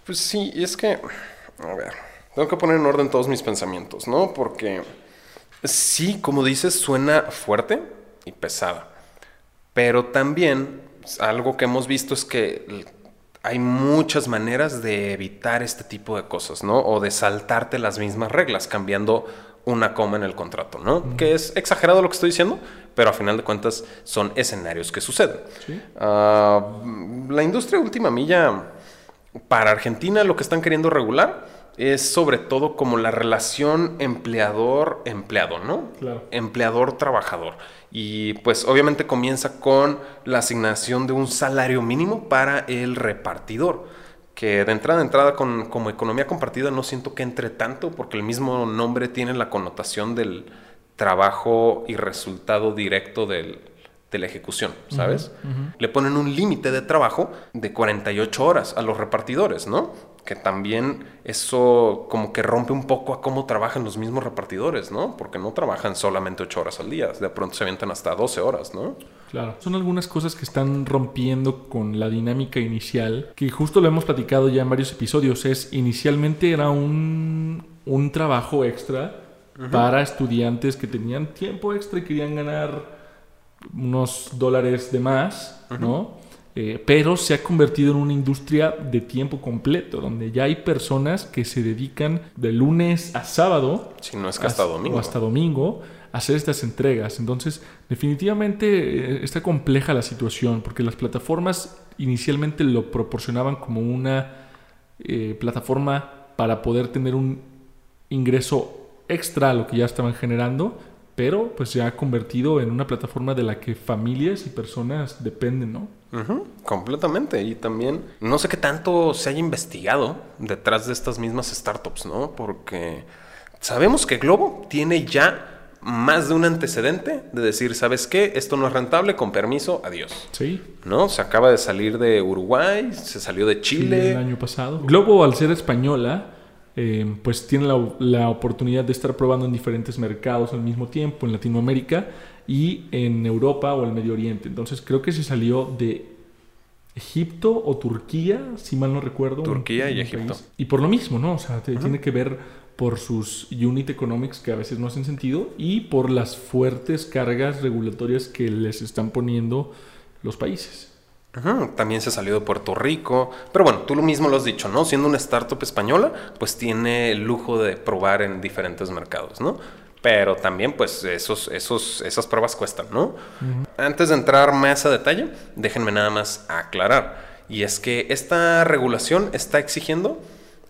Pues 0.05 0.19
sí, 0.19 0.51
y 0.55 0.65
es 0.65 0.77
que, 0.77 0.99
a 1.59 1.75
ver, 1.75 1.93
tengo 2.35 2.49
que 2.49 2.57
poner 2.57 2.77
en 2.77 2.87
orden 2.87 3.11
todos 3.11 3.29
mis 3.29 3.43
pensamientos, 3.43 4.07
¿no? 4.09 4.35
Porque 4.35 4.83
sí, 5.65 6.21
como 6.21 6.45
dices, 6.45 6.75
suena 6.75 7.23
fuerte 7.31 7.81
y 8.25 8.33
pesada. 8.33 8.89
Pero 9.73 10.07
también 10.07 10.81
algo 11.19 11.57
que 11.57 11.65
hemos 11.65 11.87
visto 11.87 12.15
es 12.15 12.25
que 12.25 12.85
hay 13.43 13.59
muchas 13.59 14.29
maneras 14.29 14.83
de 14.83 15.13
evitar 15.13 15.63
este 15.63 15.85
tipo 15.85 16.17
de 16.17 16.25
cosas, 16.25 16.63
¿no? 16.63 16.81
O 16.81 17.01
de 17.01 17.11
saltarte 17.11 17.79
las 17.79 17.99
mismas 17.99 18.31
reglas, 18.31 18.67
cambiando 18.67 19.27
una 19.65 19.95
coma 19.95 20.17
en 20.17 20.25
el 20.25 20.35
contrato, 20.35 20.79
¿no? 20.79 21.17
Que 21.17 21.35
es 21.35 21.55
exagerado 21.57 22.03
lo 22.03 22.09
que 22.09 22.15
estoy 22.15 22.31
diciendo, 22.31 22.59
pero 22.95 23.11
a 23.11 23.13
final 23.13 23.37
de 23.37 23.43
cuentas 23.43 23.85
son 24.05 24.33
escenarios 24.35 24.93
que 24.93 25.01
suceden. 25.01 25.37
Ah, 25.99 26.65
la 27.29 27.43
industria 27.43 27.81
última 27.81 28.11
milla, 28.11 28.65
para 29.49 29.71
Argentina 29.71 30.25
lo 30.25 30.37
que 30.37 30.43
están 30.43 30.61
queriendo 30.61 30.91
regular 30.91 31.47
es 31.81 32.13
sobre 32.13 32.37
todo 32.37 32.77
como 32.77 32.99
la 32.99 33.11
relación 33.11 33.97
empleador-empleado, 34.01 35.61
¿no? 35.61 35.89
Claro. 35.99 36.25
Empleador-trabajador. 36.31 37.55
Y 37.91 38.35
pues 38.35 38.67
obviamente 38.67 39.07
comienza 39.07 39.61
con 39.61 39.99
la 40.27 40.39
asignación 40.39 41.07
de 41.07 41.15
un 41.15 41.27
salario 41.27 41.81
mínimo 41.81 42.29
para 42.29 42.61
el 42.69 42.97
repartidor. 42.97 43.89
Que 44.35 44.67
de 44.67 44.73
entrada 44.73 45.01
a 45.01 45.05
entrada 45.05 45.35
con, 45.37 45.71
como 45.71 45.89
economía 45.89 46.27
compartida 46.27 46.71
no 46.71 46.83
siento 46.83 47.15
que 47.15 47.23
entre 47.23 47.49
tanto 47.49 47.91
porque 47.91 48.19
el 48.19 48.25
mismo 48.25 48.67
nombre 48.67 49.09
tiene 49.09 49.33
la 49.33 49.49
connotación 49.49 50.15
del 50.15 50.53
trabajo 50.97 51.85
y 51.89 51.97
resultado 51.97 52.75
directo 52.75 53.25
de 53.25 53.59
la 54.13 54.27
ejecución, 54.27 54.73
¿sabes? 54.89 55.33
Le 55.79 55.89
ponen 55.89 56.17
un 56.19 56.35
límite 56.35 56.71
de 56.71 56.83
trabajo 56.83 57.33
de 57.55 57.73
48 57.73 58.45
horas 58.45 58.75
a 58.77 58.83
los 58.83 58.99
repartidores, 58.99 59.67
¿no? 59.67 59.93
Que 60.25 60.37
también 60.37 61.05
eso 61.25 62.07
como 62.11 62.33
que 62.33 62.43
rompe 62.43 62.73
un 62.73 62.87
poco 62.87 63.15
a 63.15 63.21
cómo 63.21 63.47
trabajan 63.47 63.85
los 63.85 63.97
mismos 63.97 64.25
repartidores, 64.25 64.91
¿no? 64.91 65.17
Porque 65.17 65.39
no 65.39 65.53
trabajan 65.53 65.97
solamente 65.97 66.43
8 66.43 66.61
horas 66.61 66.81
al 66.81 66.91
día, 66.91 67.09
de 67.09 67.29
pronto 67.31 67.55
se 67.55 67.65
avientan 67.65 67.91
hasta 67.91 68.15
12 68.15 68.41
horas, 68.41 68.75
¿no? 68.75 68.97
Claro, 69.31 69.57
son 69.61 69.75
algunas 69.75 70.09
cosas 70.09 70.35
que 70.35 70.45
están 70.45 70.87
rompiendo 70.87 71.69
con 71.69 72.01
la 72.01 72.09
dinámica 72.09 72.61
inicial, 72.61 73.33
que 73.37 73.51
justo 73.51 73.81
lo 73.81 73.89
hemos 73.89 74.05
platicado 74.05 74.49
ya 74.49 74.63
en 74.63 74.71
varios 74.71 74.93
episodios, 74.93 75.45
es 75.45 75.73
inicialmente 75.73 76.51
era 76.51 76.71
un, 76.71 77.67
un 77.87 78.13
trabajo 78.13 78.65
extra 78.65 79.25
para 79.71 80.01
estudiantes 80.01 80.77
que 80.77 80.87
tenían 80.87 81.35
tiempo 81.35 81.75
extra 81.75 81.99
y 81.99 82.03
querían 82.03 82.35
ganar 82.35 82.99
unos 83.75 84.31
dólares 84.35 84.91
de 84.91 85.01
más, 85.01 85.67
¿no? 85.79 86.13
Eh, 86.57 86.83
pero 86.85 87.17
se 87.17 87.35
ha 87.35 87.43
convertido 87.43 87.93
en 87.93 87.99
una 87.99 88.13
industria 88.13 88.71
de 88.71 89.01
tiempo 89.01 89.41
completo, 89.41 90.01
donde 90.01 90.33
ya 90.33 90.45
hay 90.45 90.57
personas 90.57 91.25
que 91.25 91.45
se 91.45 91.63
dedican 91.63 92.23
de 92.37 92.53
lunes 92.53 93.15
a 93.15 93.25
sábado. 93.25 93.95
Si 94.01 94.17
no 94.17 94.29
es 94.29 94.39
que 94.39 94.47
hasta 94.47 94.65
domingo. 94.65 94.97
O 94.97 95.01
hasta 95.01 95.19
domingo 95.19 95.83
a 96.13 96.19
hacer 96.19 96.37
estas 96.37 96.65
entregas. 96.65 97.21
Entonces, 97.21 97.63
definitivamente 97.89 98.67
eh, 98.67 99.21
está 99.23 99.43
compleja 99.43 99.95
la 99.95 100.03
situación, 100.03 100.61
porque 100.61 100.83
las 100.83 100.97
plataformas 100.97 101.81
inicialmente 101.99 102.65
lo 102.65 102.91
proporcionaban 102.91 103.57
como 103.57 103.81
una 103.81 104.49
eh, 104.99 105.37
plataforma 105.39 106.11
para 106.37 106.63
poder 106.63 106.89
tener 106.89 107.15
un 107.15 107.41
ingreso 108.09 108.77
extra 109.09 109.51
a 109.51 109.55
lo 109.55 109.67
que 109.67 109.77
ya 109.77 109.85
estaban 109.85 110.15
generando, 110.15 110.79
pero 111.15 111.55
pues 111.57 111.71
se 111.71 111.83
ha 111.83 111.97
convertido 111.97 112.61
en 112.61 112.71
una 112.71 112.87
plataforma 112.87 113.35
de 113.35 113.43
la 113.43 113.61
que 113.61 113.75
familias 113.75 114.47
y 114.47 114.51
personas 114.51 115.23
dependen, 115.23 115.73
¿no? 115.73 116.00
Completamente. 116.65 117.43
Y 117.43 117.55
también 117.55 118.05
no 118.21 118.39
sé 118.39 118.49
qué 118.49 118.57
tanto 118.57 119.15
se 119.15 119.31
haya 119.31 119.39
investigado 119.39 120.17
detrás 120.39 120.87
de 120.87 120.93
estas 120.93 121.19
mismas 121.19 121.49
startups, 121.49 122.07
¿no? 122.07 122.33
Porque 122.33 123.05
sabemos 123.61 124.07
que 124.07 124.19
Globo 124.19 124.67
tiene 124.69 125.05
ya 125.05 125.47
más 125.81 126.29
de 126.29 126.35
un 126.35 126.45
antecedente 126.45 127.23
de 127.33 127.43
decir, 127.43 127.75
¿sabes 127.75 128.07
qué? 128.07 128.33
Esto 128.35 128.57
no 128.57 128.67
es 128.67 128.73
rentable, 128.73 129.17
con 129.17 129.33
permiso, 129.33 129.81
adiós. 129.85 130.29
Sí. 130.33 130.61
¿No? 130.85 131.09
Se 131.09 131.23
acaba 131.23 131.51
de 131.51 131.59
salir 131.59 131.99
de 131.99 132.21
Uruguay, 132.21 132.91
se 132.93 133.19
salió 133.21 133.47
de 133.47 133.61
Chile. 133.61 134.13
el 134.13 134.17
año 134.19 134.39
pasado. 134.39 134.81
Globo, 134.81 135.25
al 135.25 135.35
ser 135.35 135.51
española, 135.51 136.35
eh, 136.77 137.17
pues 137.23 137.47
tiene 137.47 137.67
la, 137.67 137.95
la, 137.99 138.29
oportunidad 138.29 138.85
de 138.85 138.93
estar 138.93 139.17
probando 139.17 139.47
en 139.47 139.53
diferentes 139.53 139.99
mercados 139.99 140.53
al 140.53 140.61
mismo 140.61 140.89
tiempo, 140.89 141.27
en 141.27 141.33
Latinoamérica 141.33 142.09
y 142.47 142.85
en 142.91 143.27
Europa 143.27 143.75
o 143.75 143.85
el 143.85 143.93
Medio 143.93 144.13
Oriente. 144.13 144.49
Entonces 144.49 144.83
creo 144.83 145.03
que 145.03 145.13
se 145.13 145.23
salió 145.23 145.75
de 145.79 146.07
Egipto 146.95 147.63
o 147.65 147.77
Turquía, 147.77 148.53
si 148.57 148.77
mal 148.77 148.93
no 148.93 149.01
recuerdo. 149.01 149.43
Turquía 149.43 149.91
y 149.91 150.01
Egipto. 150.01 150.37
Y 150.57 150.67
por 150.67 150.81
lo 150.81 150.89
mismo, 150.89 151.19
¿no? 151.19 151.35
O 151.35 151.39
sea, 151.39 151.63
tiene 151.63 152.01
que 152.01 152.11
ver 152.11 152.39
por 152.77 152.99
sus 152.99 153.51
unit 153.53 153.91
economics 153.91 154.39
que 154.39 154.53
a 154.53 154.57
veces 154.57 154.79
no 154.79 154.87
hacen 154.87 155.05
sentido 155.05 155.51
y 155.59 155.83
por 155.83 156.11
las 156.11 156.37
fuertes 156.37 157.05
cargas 157.05 157.63
regulatorias 157.63 158.27
que 158.27 158.51
les 158.51 158.81
están 158.83 159.11
poniendo 159.11 159.73
los 160.23 160.37
países. 160.37 160.91
También 161.77 162.01
se 162.01 162.11
salió 162.11 162.35
de 162.35 162.41
Puerto 162.41 162.75
Rico. 162.75 163.31
Pero 163.53 163.65
bueno, 163.65 163.81
tú 163.81 163.95
lo 163.95 164.03
mismo 164.03 164.29
lo 164.29 164.37
has 164.37 164.45
dicho, 164.45 164.69
¿no? 164.69 164.85
Siendo 164.85 165.07
una 165.07 165.19
startup 165.19 165.63
española, 165.63 166.13
pues 166.39 166.57
tiene 166.57 167.13
el 167.13 167.23
lujo 167.23 167.63
de 167.63 167.77
probar 167.77 168.23
en 168.23 168.41
diferentes 168.41 168.91
mercados, 168.91 169.41
¿no? 169.41 169.59
Pero 170.03 170.37
también, 170.37 170.73
pues, 170.73 171.05
esos, 171.05 171.49
esos, 171.49 172.01
esas 172.03 172.27
pruebas 172.27 172.57
cuestan, 172.57 172.87
¿no? 172.91 173.17
Antes 173.77 174.09
de 174.09 174.15
entrar 174.15 174.53
más 174.53 174.87
a 174.87 174.91
detalle, 174.91 175.29
déjenme 175.57 175.93
nada 175.93 176.11
más 176.11 176.47
aclarar. 176.49 177.29
Y 177.49 177.65
es 177.65 177.81
que 177.81 178.07
esta 178.09 178.65
regulación 178.65 179.29
está 179.33 179.59
exigiendo, 179.59 180.19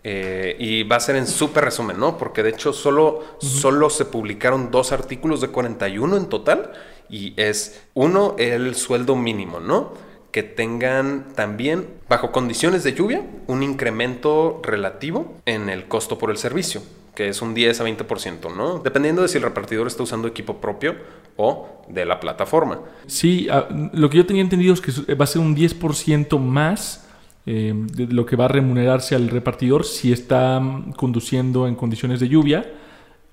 eh, 0.02 0.56
y 0.58 0.82
va 0.84 0.96
a 0.96 1.00
ser 1.00 1.16
en 1.16 1.26
súper 1.26 1.64
resumen, 1.64 2.00
¿no? 2.00 2.18
Porque 2.18 2.42
de 2.42 2.50
hecho 2.50 2.72
solo, 2.72 3.22
solo 3.38 3.90
se 3.90 4.04
publicaron 4.04 4.70
dos 4.70 4.92
artículos 4.92 5.40
de 5.40 5.48
41 5.48 6.16
en 6.16 6.26
total. 6.26 6.72
Y 7.08 7.34
es, 7.36 7.82
uno, 7.94 8.34
el 8.38 8.74
sueldo 8.74 9.16
mínimo, 9.16 9.60
¿no? 9.60 10.10
que 10.32 10.42
tengan 10.42 11.32
también, 11.34 11.88
bajo 12.08 12.30
condiciones 12.30 12.84
de 12.84 12.94
lluvia, 12.94 13.24
un 13.46 13.62
incremento 13.62 14.60
relativo 14.62 15.34
en 15.44 15.68
el 15.68 15.88
costo 15.88 16.18
por 16.18 16.30
el 16.30 16.36
servicio. 16.36 16.82
Que 17.14 17.28
es 17.28 17.42
un 17.42 17.54
10 17.54 17.80
a 17.80 17.84
20%, 17.84 18.54
¿no? 18.54 18.78
Dependiendo 18.78 19.22
de 19.22 19.28
si 19.28 19.38
el 19.38 19.42
repartidor 19.42 19.86
está 19.86 20.02
usando 20.02 20.28
equipo 20.28 20.60
propio 20.60 20.96
o 21.36 21.82
de 21.88 22.04
la 22.04 22.20
plataforma. 22.20 22.80
Sí, 23.06 23.48
ah, 23.50 23.68
lo 23.92 24.10
que 24.10 24.18
yo 24.18 24.26
tenía 24.26 24.42
entendido 24.42 24.74
es 24.74 24.80
que 24.80 25.14
va 25.14 25.24
a 25.24 25.26
ser 25.26 25.42
un 25.42 25.56
10% 25.56 26.38
más 26.38 27.08
eh, 27.46 27.72
de 27.74 28.06
lo 28.06 28.26
que 28.26 28.36
va 28.36 28.44
a 28.44 28.48
remunerarse 28.48 29.14
al 29.14 29.28
repartidor 29.28 29.84
si 29.84 30.12
está 30.12 30.60
mm, 30.60 30.92
conduciendo 30.92 31.66
en 31.66 31.74
condiciones 31.74 32.20
de 32.20 32.28
lluvia, 32.28 32.70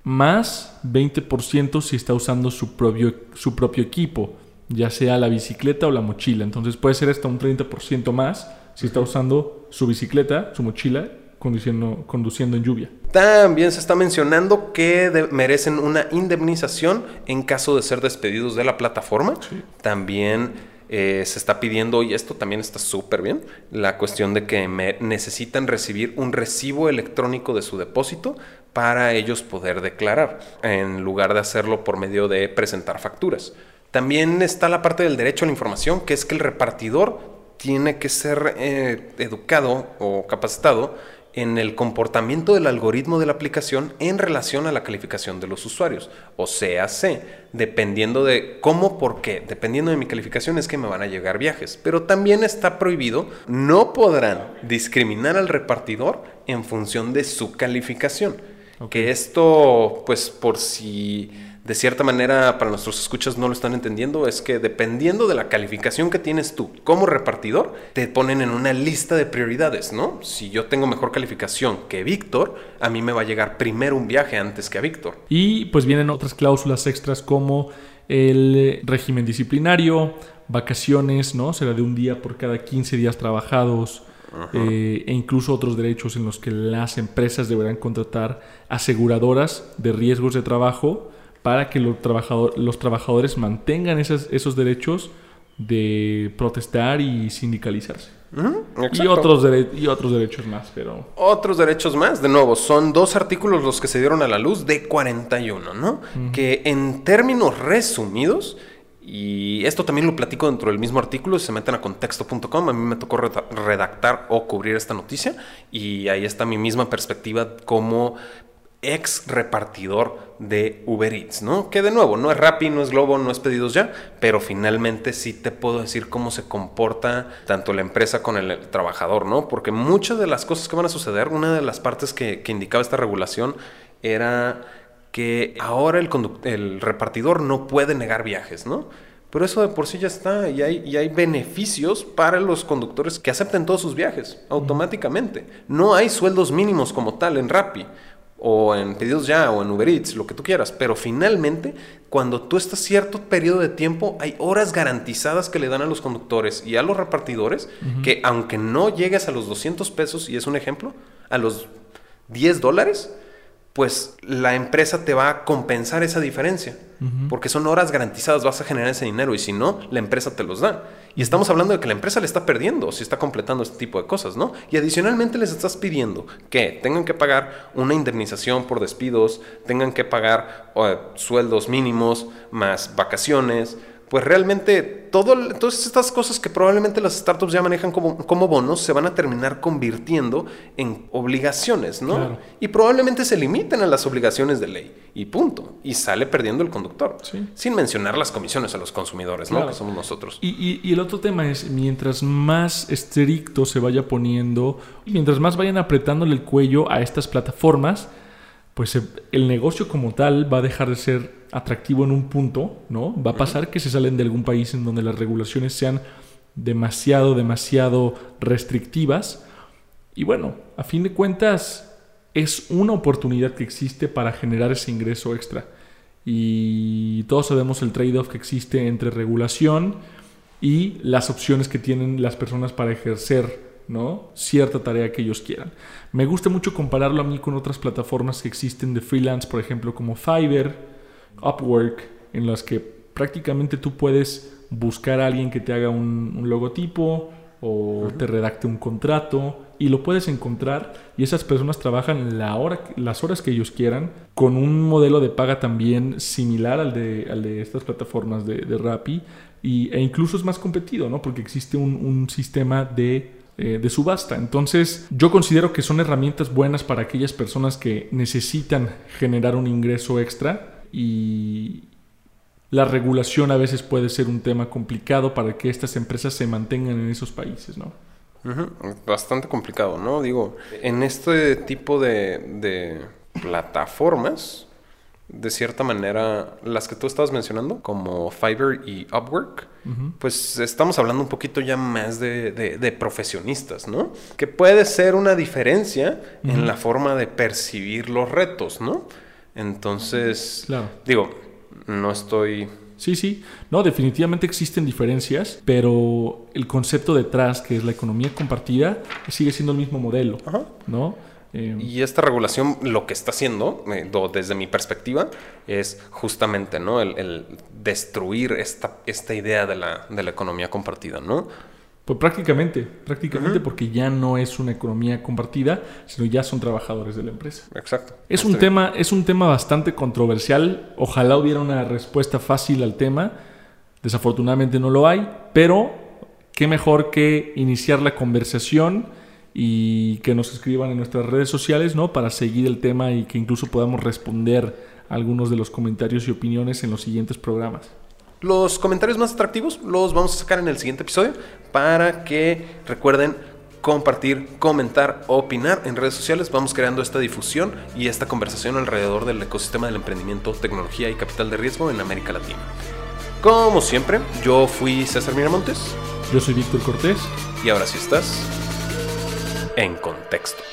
más 0.03 0.79
20% 0.85 1.81
si 1.81 1.97
está 1.97 2.13
usando 2.13 2.49
su 2.49 2.75
propio, 2.75 3.13
su 3.33 3.55
propio 3.55 3.83
equipo, 3.83 4.33
ya 4.69 4.89
sea 4.89 5.17
la 5.17 5.27
bicicleta 5.27 5.87
o 5.87 5.91
la 5.91 6.01
mochila. 6.01 6.43
Entonces 6.45 6.77
puede 6.77 6.95
ser 6.95 7.09
hasta 7.09 7.27
un 7.27 7.37
30% 7.37 8.11
más 8.13 8.49
si 8.75 8.85
está 8.85 9.01
usando 9.01 9.67
su 9.69 9.85
bicicleta, 9.87 10.53
su 10.55 10.63
mochila, 10.63 11.09
conduciendo, 11.39 12.03
conduciendo 12.07 12.57
en 12.57 12.63
lluvia. 12.63 12.89
También 13.11 13.71
se 13.71 13.79
está 13.79 13.95
mencionando 13.95 14.73
que 14.73 15.27
merecen 15.31 15.79
una 15.79 16.07
indemnización 16.11 17.05
en 17.25 17.43
caso 17.43 17.75
de 17.75 17.81
ser 17.81 18.01
despedidos 18.01 18.55
de 18.55 18.63
la 18.63 18.77
plataforma. 18.77 19.35
También 19.81 20.53
eh, 20.89 21.23
se 21.25 21.39
está 21.39 21.59
pidiendo, 21.59 22.03
y 22.03 22.13
esto 22.13 22.35
también 22.35 22.61
está 22.61 22.79
súper 22.79 23.21
bien, 23.21 23.41
la 23.71 23.97
cuestión 23.97 24.33
de 24.33 24.45
que 24.45 24.67
necesitan 24.99 25.67
recibir 25.67 26.13
un 26.15 26.31
recibo 26.31 26.89
electrónico 26.89 27.53
de 27.53 27.61
su 27.61 27.77
depósito 27.77 28.37
para 28.71 29.13
ellos 29.13 29.41
poder 29.41 29.81
declarar, 29.81 30.39
en 30.63 31.03
lugar 31.03 31.33
de 31.33 31.39
hacerlo 31.39 31.83
por 31.83 31.97
medio 31.97 32.27
de 32.27 32.47
presentar 32.47 32.99
facturas. 32.99 33.53
También 33.91 34.41
está 34.41 34.69
la 34.69 34.81
parte 34.81 35.03
del 35.03 35.17
derecho 35.17 35.43
a 35.43 35.47
la 35.47 35.53
información, 35.53 36.01
que 36.01 36.13
es 36.13 36.25
que 36.25 36.35
el 36.35 36.39
repartidor 36.39 37.37
tiene 37.57 37.97
que 37.97 38.07
ser 38.07 38.55
eh, 38.57 39.09
educado 39.17 39.87
o 39.99 40.27
capacitado 40.27 40.95
en 41.37 41.59
el 41.59 41.75
comportamiento 41.75 42.55
del 42.55 42.65
algoritmo 42.65 43.19
de 43.19 43.27
la 43.27 43.33
aplicación 43.33 43.93
en 43.99 44.17
relación 44.17 44.65
a 44.65 44.71
la 44.71 44.83
calificación 44.83 45.39
de 45.39 45.45
los 45.45 45.67
usuarios. 45.67 46.09
O 46.35 46.47
sea, 46.47 46.87
dependiendo 47.53 48.25
de 48.25 48.59
cómo, 48.59 48.97
por 48.97 49.21
qué, 49.21 49.43
dependiendo 49.47 49.91
de 49.91 49.97
mi 49.97 50.07
calificación 50.07 50.57
es 50.57 50.67
que 50.67 50.79
me 50.79 50.87
van 50.87 51.03
a 51.03 51.05
llegar 51.05 51.37
viajes. 51.37 51.79
Pero 51.83 52.03
también 52.03 52.43
está 52.43 52.79
prohibido, 52.79 53.27
no 53.45 53.93
podrán 53.93 54.55
discriminar 54.63 55.37
al 55.37 55.47
repartidor 55.47 56.23
en 56.47 56.63
función 56.63 57.13
de 57.13 57.23
su 57.23 57.51
calificación. 57.51 58.37
Que 58.89 59.11
esto, 59.11 60.03
pues 60.07 60.31
por 60.31 60.57
si 60.57 61.29
de 61.67 61.75
cierta 61.75 62.01
manera 62.01 62.57
para 62.57 62.71
nuestros 62.71 62.97
escuchas 62.97 63.37
no 63.37 63.47
lo 63.47 63.53
están 63.53 63.73
entendiendo, 63.73 64.25
es 64.25 64.41
que 64.41 64.57
dependiendo 64.57 65.27
de 65.27 65.35
la 65.35 65.49
calificación 65.49 66.09
que 66.09 66.17
tienes 66.17 66.55
tú 66.55 66.71
como 66.85 67.05
repartidor, 67.05 67.73
te 67.91 68.07
ponen 68.07 68.41
en 68.41 68.51
una 68.51 68.71
lista 68.71 69.15
de 69.15 69.25
prioridades, 69.25 69.91
¿no? 69.91 70.19
Si 70.21 70.49
yo 70.49 70.67
tengo 70.67 70.87
mejor 70.87 71.11
calificación 71.11 71.79
que 71.89 72.05
Víctor, 72.05 72.55
a 72.79 72.89
mí 72.89 73.01
me 73.01 73.11
va 73.11 73.21
a 73.21 73.25
llegar 73.25 73.57
primero 73.57 73.97
un 73.97 74.07
viaje 74.07 74.37
antes 74.37 74.69
que 74.69 74.77
a 74.77 74.81
Víctor. 74.81 75.15
Y 75.27 75.65
pues 75.65 75.85
vienen 75.85 76.09
otras 76.09 76.33
cláusulas 76.33 76.87
extras 76.87 77.21
como 77.21 77.71
el 78.07 78.79
régimen 78.85 79.25
disciplinario, 79.25 80.13
vacaciones, 80.47 81.35
¿no? 81.35 81.51
Será 81.51 81.73
de 81.73 81.81
un 81.81 81.95
día 81.95 82.21
por 82.21 82.37
cada 82.37 82.63
15 82.63 82.95
días 82.95 83.17
trabajados. 83.17 84.03
Eh, 84.53 85.03
e 85.07 85.13
incluso 85.13 85.53
otros 85.53 85.75
derechos 85.75 86.15
en 86.15 86.23
los 86.23 86.37
que 86.37 86.51
las 86.51 86.97
empresas 86.97 87.49
deberán 87.49 87.75
contratar 87.75 88.41
aseguradoras 88.69 89.73
de 89.77 89.93
riesgos 89.93 90.33
de 90.33 90.43
trabajo 90.43 91.11
para 91.47 91.69
que 91.69 91.79
los, 91.79 91.95
los 92.57 92.77
trabajadores 92.77 93.37
mantengan 93.37 93.99
esos 93.99 94.55
derechos 94.57 95.09
de 95.57 96.33
protestar 96.37 96.99
y 96.99 97.29
sindicalizarse. 97.29 98.09
y, 98.91 99.07
otros 99.07 99.47
y 99.73 99.87
otros 99.87 100.11
derechos 100.11 100.45
más, 100.45 100.69
pero... 100.75 101.07
Otros 101.15 101.57
derechos 101.57 101.95
más, 101.95 102.21
de 102.21 102.27
nuevo, 102.27 102.57
son 102.57 102.91
dos 102.91 103.15
artículos 103.15 103.63
los 103.63 103.79
que 103.79 103.87
se 103.87 103.99
dieron 103.99 104.21
a 104.23 104.27
la 104.27 104.37
luz 104.37 104.65
de 104.65 104.89
41, 104.89 105.73
¿no? 105.73 106.01
Que 106.33 106.63
en 106.65 107.05
términos 107.05 107.57
resumidos, 107.57 108.57
y 109.01 109.63
esto 109.65 109.85
también 109.85 110.05
lo 110.05 110.17
platico 110.17 110.47
dentro 110.47 110.69
del 110.69 110.79
mismo 110.79 110.99
artículo, 110.99 111.39
si 111.39 111.45
se 111.45 111.53
meten 111.53 111.75
a 111.75 111.79
contexto.com, 111.79 112.67
a 112.67 112.73
mí 112.73 112.81
me 112.81 112.97
tocó 112.97 113.15
redactar 113.15 114.25
o 114.27 114.47
cubrir 114.47 114.75
esta 114.75 114.93
noticia, 114.93 115.37
y 115.71 116.09
ahí 116.09 116.25
está 116.25 116.45
mi 116.45 116.57
misma 116.57 116.89
perspectiva 116.89 117.55
como 117.63 118.17
ex 118.87 119.27
repartidor 119.27 120.27
de 120.39 120.83
Uber 120.85 121.13
Eats, 121.13 121.41
¿no? 121.41 121.69
Que 121.69 121.81
de 121.81 121.91
nuevo, 121.91 122.15
no 122.15 122.31
es 122.31 122.37
Rappi, 122.37 122.69
no 122.69 122.81
es 122.81 122.89
Globo, 122.89 123.17
no 123.17 123.31
es 123.31 123.39
pedidos 123.39 123.73
ya, 123.73 123.91
pero 124.19 124.39
finalmente 124.39 125.13
sí 125.13 125.33
te 125.33 125.51
puedo 125.51 125.81
decir 125.81 126.09
cómo 126.09 126.31
se 126.31 126.47
comporta 126.47 127.29
tanto 127.45 127.73
la 127.73 127.81
empresa 127.81 128.23
con 128.23 128.37
el 128.37 128.69
trabajador, 128.69 129.25
¿no? 129.25 129.47
Porque 129.47 129.71
muchas 129.71 130.19
de 130.19 130.27
las 130.27 130.45
cosas 130.45 130.67
que 130.67 130.75
van 130.75 130.85
a 130.85 130.89
suceder, 130.89 131.29
una 131.29 131.53
de 131.53 131.61
las 131.61 131.79
partes 131.79 132.13
que, 132.13 132.43
indicaba 132.47 132.81
esta 132.81 132.97
regulación 132.97 133.55
era 134.03 134.61
que 135.11 135.55
ahora 135.59 135.99
el, 135.99 136.09
el 136.43 136.79
repartidor 136.79 137.41
no 137.41 137.67
puede 137.67 137.93
negar 137.93 138.23
viajes, 138.23 138.65
¿no? 138.65 138.87
Pero 139.29 139.43
eso 139.43 139.61
de 139.61 139.67
por 139.67 139.87
sí 139.87 139.97
ya 139.97 140.07
está 140.07 140.49
y 140.49 140.61
hay, 140.61 140.83
y 140.85 140.95
hay 140.95 141.09
beneficios 141.09 142.05
para 142.05 142.39
los 142.39 142.63
conductores 142.63 143.19
que 143.19 143.29
acepten 143.29 143.65
todos 143.65 143.81
sus 143.81 143.93
viajes 143.93 144.39
automáticamente. 144.49 145.45
No 145.67 145.95
hay 145.95 146.09
sueldos 146.09 146.51
mínimos 146.51 146.93
como 146.93 147.15
tal 147.15 147.35
en 147.37 147.49
Rappi 147.49 147.85
o 148.39 148.75
en 148.75 148.95
pedidos 148.95 149.25
ya 149.27 149.49
o 149.51 149.61
en 149.61 149.71
Uber 149.71 149.89
Eats, 149.89 150.15
lo 150.15 150.27
que 150.27 150.35
tú 150.35 150.43
quieras, 150.43 150.71
pero 150.71 150.95
finalmente 150.95 151.73
cuando 152.09 152.41
tú 152.41 152.57
estás 152.57 152.79
cierto 152.79 153.21
periodo 153.23 153.59
de 153.59 153.69
tiempo 153.69 154.17
hay 154.19 154.35
horas 154.37 154.71
garantizadas 154.73 155.49
que 155.49 155.59
le 155.59 155.67
dan 155.67 155.81
a 155.81 155.85
los 155.85 156.01
conductores 156.01 156.65
y 156.65 156.77
a 156.77 156.83
los 156.83 156.95
repartidores 156.97 157.69
que 158.03 158.21
aunque 158.23 158.57
no 158.57 158.95
llegues 158.95 159.27
a 159.27 159.31
los 159.31 159.47
200 159.47 159.91
pesos, 159.91 160.29
y 160.29 160.37
es 160.37 160.47
un 160.47 160.55
ejemplo, 160.55 160.93
a 161.29 161.37
los 161.37 161.67
10 162.29 162.61
dólares, 162.61 163.13
pues 163.77 164.15
la 164.23 164.55
empresa 164.55 165.05
te 165.05 165.13
va 165.13 165.29
a 165.29 165.45
compensar 165.45 166.01
esa 166.01 166.19
diferencia, 166.19 166.75
porque 167.29 167.47
son 167.47 167.67
horas 167.67 167.91
garantizadas, 167.91 168.43
vas 168.43 168.59
a 168.59 168.63
generar 168.63 168.89
ese 168.89 169.05
dinero 169.05 169.35
y 169.35 169.37
si 169.37 169.53
no, 169.53 169.81
la 169.91 169.99
empresa 169.99 170.35
te 170.35 170.43
los 170.43 170.61
da. 170.61 170.85
Y 171.15 171.21
estamos 171.21 171.47
hablando 171.51 171.73
de 171.75 171.79
que 171.79 171.85
la 171.85 171.93
empresa 171.93 172.19
le 172.19 172.25
está 172.25 172.43
perdiendo 172.43 172.91
si 172.91 173.03
está 173.03 173.19
completando 173.19 173.61
este 173.61 173.77
tipo 173.77 174.01
de 174.01 174.07
cosas, 174.07 174.35
¿no? 174.35 174.53
Y 174.71 174.77
adicionalmente 174.77 175.37
les 175.37 175.51
estás 175.51 175.77
pidiendo 175.77 176.25
que 176.49 176.79
tengan 176.81 177.05
que 177.05 177.13
pagar 177.13 177.69
una 177.75 177.93
indemnización 177.93 178.65
por 178.65 178.79
despidos, 178.79 179.41
tengan 179.67 179.91
que 179.91 180.03
pagar 180.03 180.73
sueldos 181.13 181.69
mínimos, 181.69 182.25
más 182.49 182.95
vacaciones, 182.95 183.77
pues 184.09 184.23
realmente 184.23 184.83
todo, 184.83 185.35
todas 185.55 185.85
estas 185.85 186.11
cosas 186.11 186.39
que 186.39 186.49
probablemente 186.49 187.01
las 187.01 187.13
startups 187.13 187.51
ya 187.51 187.61
manejan 187.61 187.91
como, 187.91 188.17
como 188.25 188.47
bonos 188.47 188.79
se 188.79 188.93
van 188.93 189.05
a 189.05 189.13
terminar 189.13 189.59
convirtiendo 189.59 190.45
en 190.77 191.07
obligaciones, 191.11 192.01
¿no? 192.01 192.37
Y 192.59 192.69
probablemente 192.69 193.25
se 193.25 193.35
limiten 193.35 193.81
a 193.81 193.87
las 193.87 194.05
obligaciones 194.05 194.59
de 194.59 194.67
ley 194.67 194.95
y 195.13 195.25
punto. 195.25 195.75
Y 195.83 195.93
sale 195.93 196.25
perdiendo 196.25 196.63
el 196.63 196.69
conductor. 196.69 197.17
Sin 197.53 197.75
mencionar 197.75 198.17
las 198.17 198.31
comisiones 198.31 198.73
a 198.75 198.77
los 198.77 198.91
consumidores, 198.91 199.51
¿no? 199.51 199.67
Que 199.67 199.73
somos 199.73 199.93
nosotros. 199.95 200.39
Y, 200.41 200.79
y, 200.81 200.93
el 200.93 200.99
otro 200.99 201.19
tema 201.19 201.49
es, 201.49 201.69
mientras 201.69 202.23
más 202.23 202.89
estricto 202.89 203.65
se 203.65 203.79
vaya 203.79 204.07
poniendo, 204.07 204.79
mientras 205.05 205.39
más 205.39 205.57
vayan 205.57 205.77
apretándole 205.77 206.33
el 206.33 206.43
cuello 206.43 206.89
a 206.89 207.01
estas 207.01 207.27
plataformas, 207.27 208.07
pues 208.77 208.95
el 209.31 209.47
negocio 209.47 209.87
como 209.87 210.13
tal 210.13 210.53
va 210.53 210.59
a 210.59 210.61
dejar 210.61 210.87
de 210.89 210.95
ser 210.95 211.31
atractivo 211.51 212.03
en 212.03 212.11
un 212.11 212.29
punto, 212.29 212.83
¿no? 212.89 213.19
Va 213.23 213.31
a 213.31 213.35
pasar 213.35 213.71
que 213.71 213.79
se 213.79 213.89
salen 213.89 214.17
de 214.17 214.23
algún 214.23 214.43
país 214.43 214.75
en 214.75 214.85
donde 214.85 215.01
las 215.01 215.17
regulaciones 215.17 215.73
sean 215.73 215.99
demasiado, 216.53 217.33
demasiado 217.33 218.13
restrictivas. 218.39 219.43
Y 220.13 220.25
bueno, 220.25 220.57
a 220.77 220.83
fin 220.83 221.01
de 221.01 221.11
cuentas, 221.11 221.97
es 222.35 222.67
una 222.69 222.93
oportunidad 222.93 223.55
que 223.55 223.63
existe 223.63 224.07
para 224.07 224.31
generar 224.31 224.71
ese 224.71 224.91
ingreso 224.91 225.33
extra. 225.33 225.65
Y 226.23 227.23
todos 227.23 227.47
sabemos 227.47 227.81
el 227.81 227.91
trade-off 227.91 228.27
que 228.27 228.37
existe 228.37 228.85
entre 228.85 229.09
regulación 229.09 229.95
y 230.61 230.99
las 231.01 231.31
opciones 231.31 231.67
que 231.67 231.79
tienen 231.79 232.21
las 232.21 232.35
personas 232.35 232.73
para 232.73 232.91
ejercer 232.91 233.66
¿no? 233.87 234.29
cierta 234.33 234.83
tarea 234.83 235.11
que 235.11 235.21
ellos 235.21 235.41
quieran. 235.41 235.71
Me 236.11 236.25
gusta 236.25 236.49
mucho 236.49 236.73
compararlo 236.73 237.21
a 237.21 237.25
mí 237.25 237.39
con 237.39 237.55
otras 237.55 237.77
plataformas 237.77 238.41
que 238.41 238.47
existen 238.47 238.93
de 238.93 239.01
freelance, 239.01 239.47
por 239.47 239.59
ejemplo, 239.59 239.93
como 239.93 240.15
Fiverr, 240.15 240.75
Upwork, 241.41 242.03
en 242.33 242.47
las 242.47 242.63
que 242.63 242.79
prácticamente 242.79 243.77
tú 243.77 243.97
puedes 243.97 244.57
buscar 244.69 245.21
a 245.21 245.27
alguien 245.27 245.49
que 245.49 245.59
te 245.59 245.73
haga 245.73 245.89
un, 245.89 246.41
logotipo 246.43 247.31
o 247.61 248.09
te 248.17 248.27
redacte 248.27 248.67
un 248.67 248.77
contrato 248.77 249.63
y 249.79 249.89
lo 249.89 250.03
puedes 250.03 250.27
encontrar 250.27 250.93
y 251.17 251.23
esas 251.23 251.43
personas 251.43 251.79
trabajan 251.79 252.37
la 252.37 252.55
hora, 252.55 252.81
las 252.95 253.23
horas 253.23 253.41
que 253.41 253.51
ellos 253.51 253.71
quieran 253.71 254.11
con 254.35 254.57
un 254.57 254.81
modelo 254.87 255.19
de 255.19 255.29
paga 255.29 255.59
también 255.59 256.19
similar 256.19 256.79
al 256.79 256.93
de, 256.93 257.27
al 257.31 257.41
de 257.41 257.61
estas 257.61 257.83
plataformas 257.83 258.45
de, 258.45 258.57
de 258.57 258.77
Rappi 258.77 259.23
y, 259.63 259.89
e 259.91 259.99
incluso 259.99 260.37
es 260.37 260.43
más 260.43 260.59
competido, 260.59 261.09
¿no? 261.09 261.21
Porque 261.21 261.41
existe 261.41 261.77
un, 261.77 261.95
un 261.95 262.29
sistema 262.29 262.85
de, 262.85 263.36
eh, 263.57 263.79
de 263.81 263.89
subasta. 263.89 264.35
Entonces 264.35 265.07
yo 265.09 265.31
considero 265.31 265.73
que 265.73 265.81
son 265.81 265.99
herramientas 265.99 266.53
buenas 266.53 266.83
para 266.83 267.01
aquellas 267.01 267.33
personas 267.33 267.77
que 267.77 268.07
necesitan 268.11 268.89
generar 269.17 269.55
un 269.55 269.65
ingreso 269.65 270.19
extra 270.19 270.83
y 270.91 271.85
la 272.69 272.85
regulación 272.85 273.49
a 273.51 273.57
veces 273.57 273.81
puede 273.81 274.09
ser 274.09 274.27
un 274.27 274.41
tema 274.41 274.69
complicado 274.69 275.33
para 275.33 275.57
que 275.57 275.69
estas 275.69 275.95
empresas 275.95 276.33
se 276.33 276.47
mantengan 276.47 276.99
en 276.99 277.09
esos 277.09 277.31
países, 277.31 277.77
¿no? 277.77 277.93
Bastante 279.05 279.47
complicado, 279.47 279.97
¿no? 279.97 280.21
Digo, 280.21 280.55
en 280.81 281.03
este 281.03 281.55
tipo 281.55 281.99
de, 281.99 283.01
plataformas, 283.41 284.66
de 285.29 285.49
cierta 285.49 285.83
manera, 285.83 286.57
las 286.63 286.87
que 286.87 286.95
tú 286.95 287.07
estabas 287.07 287.31
mencionando, 287.31 287.81
como 287.81 288.31
Fiverr 288.31 288.87
y 288.87 289.05
Upwork, 289.13 289.67
pues 290.19 290.59
estamos 290.59 290.99
hablando 290.99 291.23
un 291.23 291.29
poquito 291.29 291.61
ya 291.61 291.77
más 291.77 292.19
de, 292.19 292.95
profesionistas, 292.99 293.87
¿no? 293.87 294.11
Que 294.35 294.47
puede 294.47 294.83
ser 294.85 295.15
una 295.15 295.35
diferencia 295.35 296.21
en 296.43 296.67
la 296.67 296.75
forma 296.75 297.15
de 297.15 297.27
percibir 297.27 298.09
los 298.09 298.29
retos, 298.29 298.81
¿no? 298.81 299.07
Entonces, 299.55 300.67
digo, 301.05 301.29
no 301.87 302.11
estoy 302.11 302.67
Sí, 302.97 303.15
sí. 303.15 303.43
No, 303.69 303.83
definitivamente 303.83 304.45
existen 304.45 304.85
diferencias, 304.85 305.61
pero 305.63 306.47
el 306.53 306.65
concepto 306.65 307.13
detrás, 307.13 307.61
que 307.61 307.77
es 307.77 307.83
la 307.83 307.91
economía 307.91 308.33
compartida, 308.33 309.03
sigue 309.29 309.51
siendo 309.51 309.71
el 309.71 309.77
mismo 309.77 309.99
modelo, 309.99 310.39
¿no? 310.87 311.15
Eh, 311.57 311.75
y 311.79 312.03
esta 312.03 312.21
regulación 312.21 312.77
lo 312.83 313.07
que 313.07 313.13
está 313.13 313.31
haciendo, 313.31 313.83
eh, 313.91 314.07
desde 314.31 314.53
mi 314.53 314.67
perspectiva, 314.67 315.31
es 315.65 315.99
justamente 316.11 316.79
¿no? 316.79 317.01
el, 317.01 317.45
destruir 317.81 318.51
esta, 318.51 318.97
esta 319.07 319.33
idea 319.33 319.65
de 319.65 319.75
la, 319.75 320.05
de 320.07 320.21
la, 320.21 320.29
economía 320.29 320.69
compartida, 320.69 321.19
¿no? 321.19 321.47
Pues 322.05 322.19
prácticamente, 322.19 322.83
prácticamente 322.83 323.59
porque 323.59 323.89
ya 323.89 324.07
no 324.11 324.37
es 324.37 324.59
una 324.59 324.71
economía 324.71 325.23
compartida, 325.23 325.81
sino 326.05 326.27
ya 326.27 326.43
son 326.43 326.59
trabajadores 326.59 327.15
de 327.15 327.23
la 327.23 327.31
empresa. 327.31 327.63
Exacto. 327.73 328.13
Es 328.29 328.45
un, 328.45 328.59
tema, 328.59 328.93
es 328.95 329.11
un 329.11 329.25
tema 329.25 329.47
bastante 329.47 329.95
controversial. 329.95 330.93
Ojalá 330.95 331.37
hubiera 331.37 331.59
una 331.59 331.83
respuesta 331.83 332.37
fácil 332.37 332.83
al 332.83 332.95
tema. 332.95 333.33
Desafortunadamente 334.03 334.79
no 334.79 334.91
lo 334.91 335.07
hay, 335.07 335.27
pero 335.53 335.91
qué 336.53 336.67
mejor 336.67 337.09
que 337.09 337.51
iniciar 337.55 338.01
la 338.01 338.13
conversación 338.13 339.07
y 339.59 340.17
que 340.17 340.35
nos 340.35 340.53
escriban 340.53 340.91
en 340.91 340.97
nuestras 340.97 341.25
redes 341.25 341.49
sociales, 341.49 341.95
¿no? 341.95 342.13
Para 342.13 342.29
seguir 342.29 342.67
el 342.67 342.79
tema 342.79 343.11
y 343.11 343.23
que 343.25 343.39
incluso 343.39 343.65
podamos 343.65 344.03
responder 344.03 344.75
algunos 345.09 345.49
de 345.49 345.55
los 345.55 345.71
comentarios 345.71 346.27
y 346.27 346.31
opiniones 346.31 346.83
en 346.83 346.91
los 346.91 347.01
siguientes 347.01 347.39
programas. 347.39 347.89
Los 348.39 348.77
comentarios 348.77 349.17
más 349.17 349.33
atractivos 349.33 349.79
los 349.83 350.13
vamos 350.13 350.35
a 350.35 350.37
sacar 350.37 350.59
en 350.59 350.67
el 350.67 350.77
siguiente 350.77 351.01
episodio 351.01 351.33
para 351.71 352.23
que 352.23 352.67
recuerden 352.85 353.35
compartir, 353.81 354.47
comentar, 354.59 355.23
opinar 355.25 355.81
en 355.85 355.95
redes 355.95 356.13
sociales. 356.13 356.51
Vamos 356.51 356.75
creando 356.75 357.01
esta 357.01 357.17
difusión 357.17 357.73
y 357.95 358.09
esta 358.09 358.27
conversación 358.27 358.77
alrededor 358.77 359.25
del 359.25 359.41
ecosistema 359.41 359.87
del 359.87 359.95
emprendimiento, 359.95 360.51
tecnología 360.51 361.09
y 361.09 361.15
capital 361.15 361.49
de 361.49 361.57
riesgo 361.57 361.89
en 361.89 361.99
América 361.99 362.31
Latina. 362.31 362.59
Como 363.41 363.81
siempre, 363.81 364.19
yo 364.43 364.67
fui 364.67 365.07
César 365.07 365.33
Miramontes. 365.33 365.95
Yo 366.31 366.39
soy 366.39 366.53
Víctor 366.53 366.81
Cortés. 366.81 367.17
Y 367.63 367.69
ahora 367.69 367.87
sí 367.87 367.97
estás 367.97 368.66
en 369.77 369.95
contexto. 369.95 370.63